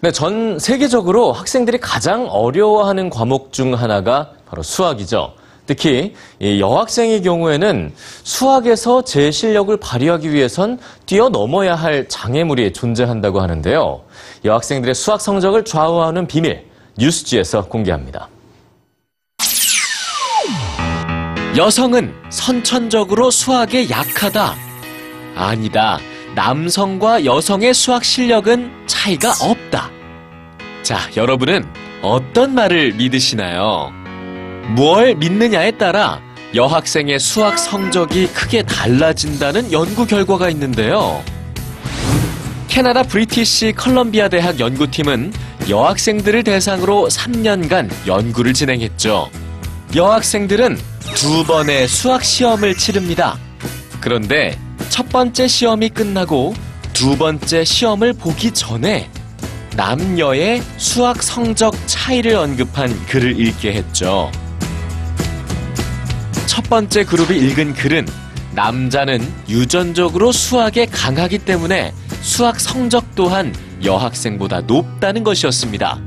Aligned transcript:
네, 0.00 0.12
전 0.12 0.60
세계적으로 0.60 1.32
학생들이 1.32 1.78
가장 1.78 2.28
어려워하는 2.30 3.10
과목 3.10 3.52
중 3.52 3.74
하나가 3.74 4.30
바로 4.46 4.62
수학이죠. 4.62 5.32
특히 5.66 6.14
이 6.38 6.60
여학생의 6.60 7.22
경우에는 7.22 7.92
수학에서 8.22 9.02
제 9.02 9.32
실력을 9.32 9.76
발휘하기 9.76 10.32
위해선 10.32 10.78
뛰어넘어야 11.04 11.74
할 11.74 12.08
장애물이 12.08 12.72
존재한다고 12.74 13.40
하는데요. 13.40 14.02
여학생들의 14.44 14.94
수학 14.94 15.20
성적을 15.20 15.64
좌우하는 15.64 16.28
비밀, 16.28 16.64
뉴스지에서 16.96 17.66
공개합니다. 17.66 18.28
여성은 21.56 22.14
선천적으로 22.30 23.32
수학에 23.32 23.90
약하다. 23.90 24.54
아니다. 25.34 25.98
남성과 26.36 27.24
여성의 27.24 27.74
수학 27.74 28.04
실력은 28.04 28.70
차이가 28.86 29.32
없다. 29.40 29.57
자, 30.88 30.98
여러분은 31.18 31.66
어떤 32.00 32.54
말을 32.54 32.94
믿으시나요? 32.94 33.92
뭘 34.74 35.14
믿느냐에 35.16 35.72
따라 35.72 36.22
여학생의 36.54 37.18
수학 37.18 37.58
성적이 37.58 38.28
크게 38.28 38.62
달라진다는 38.62 39.70
연구 39.70 40.06
결과가 40.06 40.48
있는데요. 40.48 41.22
캐나다 42.68 43.02
브리티시 43.02 43.74
컬럼비아 43.76 44.30
대학 44.30 44.58
연구팀은 44.58 45.34
여학생들을 45.68 46.42
대상으로 46.44 47.08
3년간 47.10 47.90
연구를 48.06 48.54
진행했죠. 48.54 49.28
여학생들은 49.94 50.78
두 51.16 51.44
번의 51.44 51.86
수학 51.86 52.24
시험을 52.24 52.74
치릅니다. 52.76 53.36
그런데 54.00 54.58
첫 54.88 55.06
번째 55.10 55.48
시험이 55.48 55.90
끝나고 55.90 56.54
두 56.94 57.18
번째 57.18 57.62
시험을 57.62 58.14
보기 58.14 58.52
전에 58.52 59.10
남녀의 59.78 60.60
수학 60.76 61.22
성적 61.22 61.72
차이를 61.86 62.34
언급한 62.34 62.90
글을 63.06 63.38
읽게 63.38 63.74
했죠. 63.74 64.28
첫 66.46 66.68
번째 66.68 67.04
그룹이 67.04 67.38
읽은 67.38 67.74
글은 67.74 68.08
남자는 68.56 69.20
유전적으로 69.48 70.32
수학에 70.32 70.86
강하기 70.86 71.38
때문에 71.38 71.94
수학 72.22 72.58
성적 72.58 73.14
또한 73.14 73.54
여학생보다 73.84 74.62
높다는 74.62 75.22
것이었습니다. 75.22 76.00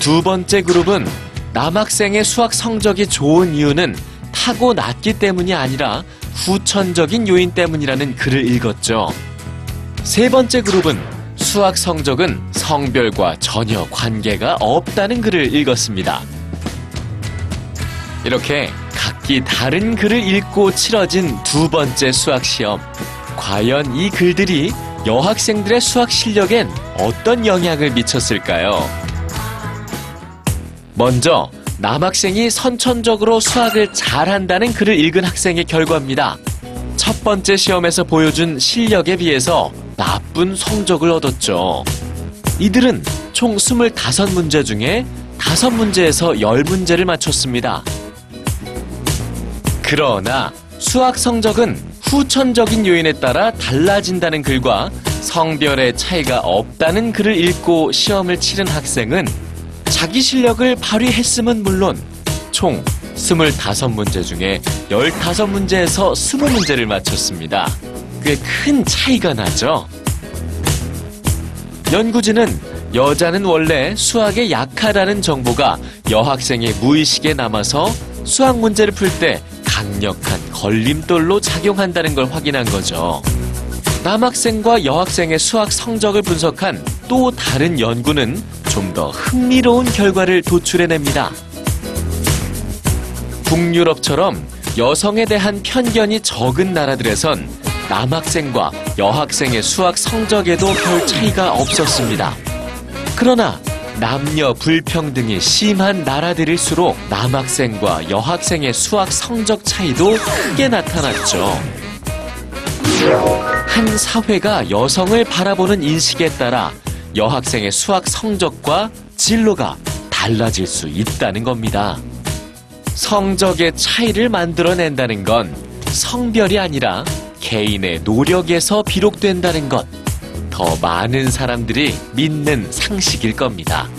두 0.00 0.20
번째 0.20 0.60
그룹은 0.60 1.06
남학생의 1.54 2.24
수학 2.24 2.52
성적이 2.52 3.06
좋은 3.06 3.54
이유는 3.54 3.96
타고났기 4.32 5.18
때문이 5.18 5.54
아니라 5.54 6.04
후천적인 6.44 7.26
요인 7.26 7.52
때문이라는 7.52 8.16
글을 8.16 8.46
읽었죠. 8.48 9.08
세 10.02 10.28
번째 10.28 10.60
그룹은 10.60 11.11
수학 11.52 11.76
성적은 11.76 12.40
성별과 12.52 13.36
전혀 13.38 13.86
관계가 13.90 14.56
없다는 14.58 15.20
글을 15.20 15.54
읽었습니다. 15.54 16.22
이렇게 18.24 18.70
각기 18.94 19.44
다른 19.44 19.94
글을 19.94 20.18
읽고 20.18 20.74
치러진 20.74 21.36
두 21.42 21.68
번째 21.68 22.10
수학 22.10 22.42
시험. 22.42 22.80
과연 23.36 23.94
이 23.94 24.08
글들이 24.08 24.72
여학생들의 25.04 25.78
수학 25.82 26.10
실력엔 26.10 26.70
어떤 26.98 27.44
영향을 27.44 27.90
미쳤을까요? 27.90 28.88
먼저 30.94 31.50
남학생이 31.80 32.48
선천적으로 32.48 33.40
수학을 33.40 33.92
잘한다는 33.92 34.72
글을 34.72 34.98
읽은 34.98 35.24
학생의 35.24 35.66
결과입니다. 35.66 36.38
첫 36.96 37.22
번째 37.22 37.58
시험에서 37.58 38.04
보여준 38.04 38.58
실력에 38.58 39.16
비해서 39.16 39.70
나쁜 40.02 40.56
성적을 40.56 41.10
얻었죠. 41.10 41.84
이들은 42.58 43.04
총 43.32 43.54
25문제 43.54 44.64
중에 44.64 45.06
5문제에서 45.38 46.40
10문제를 46.40 47.04
맞췄습니다. 47.04 47.84
그러나 49.80 50.52
수학 50.80 51.16
성적은 51.16 51.80
후천적인 52.02 52.84
요인에 52.84 53.12
따라 53.12 53.52
달라진다는 53.52 54.42
글과 54.42 54.90
성별의 55.20 55.96
차이가 55.96 56.40
없다는 56.40 57.12
글을 57.12 57.36
읽고 57.36 57.92
시험을 57.92 58.40
치른 58.40 58.66
학생은 58.66 59.28
자기 59.84 60.20
실력을 60.20 60.74
발휘했음은 60.80 61.62
물론 61.62 61.96
총 62.50 62.82
25문제 63.14 64.24
중에 64.24 64.60
15문제에서 64.90 66.12
20문제를 66.12 66.86
맞췄습니다. 66.86 67.70
꽤 68.24 68.36
큰 68.64 68.84
차이가 68.84 69.34
나죠? 69.34 69.88
연구진은 71.92 72.58
여자는 72.94 73.44
원래 73.44 73.94
수학에 73.94 74.50
약하다는 74.50 75.20
정보가 75.20 75.76
여학생의 76.10 76.72
무의식에 76.80 77.34
남아서 77.34 77.90
수학 78.24 78.58
문제를 78.58 78.94
풀 78.94 79.10
때 79.20 79.42
강력한 79.64 80.40
걸림돌로 80.52 81.40
작용한다는 81.40 82.14
걸 82.14 82.26
확인한 82.30 82.64
거죠. 82.64 83.20
남학생과 84.04 84.84
여학생의 84.86 85.38
수학 85.38 85.70
성적을 85.70 86.22
분석한 86.22 86.82
또 87.08 87.30
다른 87.30 87.78
연구는 87.78 88.42
좀 88.70 88.92
더 88.94 89.10
흥미로운 89.10 89.84
결과를 89.86 90.42
도출해냅니다. 90.42 91.30
북유럽처럼 93.44 94.42
여성에 94.78 95.24
대한 95.26 95.62
편견이 95.62 96.20
적은 96.20 96.72
나라들에선 96.74 97.48
남학생과 97.88 98.70
여학생의 98.98 99.62
수학 99.62 99.96
성적에도 99.96 100.66
별 100.66 101.06
차이가 101.06 101.52
없었습니다. 101.54 102.36
그러나 103.16 103.58
남녀 103.98 104.52
불평등이 104.52 105.40
심한 105.40 106.04
나라들일수록 106.04 106.96
남학생과 107.08 108.10
여학생의 108.10 108.74
수학 108.74 109.10
성적 109.10 109.64
차이도 109.64 110.16
크게 110.16 110.68
나타났죠. 110.68 111.58
한 113.66 113.98
사회가 113.98 114.70
여성을 114.70 115.24
바라보는 115.24 115.82
인식에 115.82 116.28
따라 116.30 116.70
여학생의 117.16 117.72
수학 117.72 118.06
성적과 118.06 118.90
진로가 119.16 119.76
달라질 120.10 120.66
수 120.66 120.88
있다는 120.88 121.44
겁니다. 121.44 121.98
성적의 122.94 123.72
차이를 123.76 124.28
만들어낸다는 124.28 125.24
건 125.24 125.54
성별이 125.86 126.58
아니라 126.58 127.04
개인의 127.52 128.00
노력에서 128.04 128.82
비록된다는 128.82 129.68
것. 129.68 129.86
더 130.48 130.74
많은 130.80 131.30
사람들이 131.30 131.94
믿는 132.14 132.72
상식일 132.72 133.36
겁니다. 133.36 133.90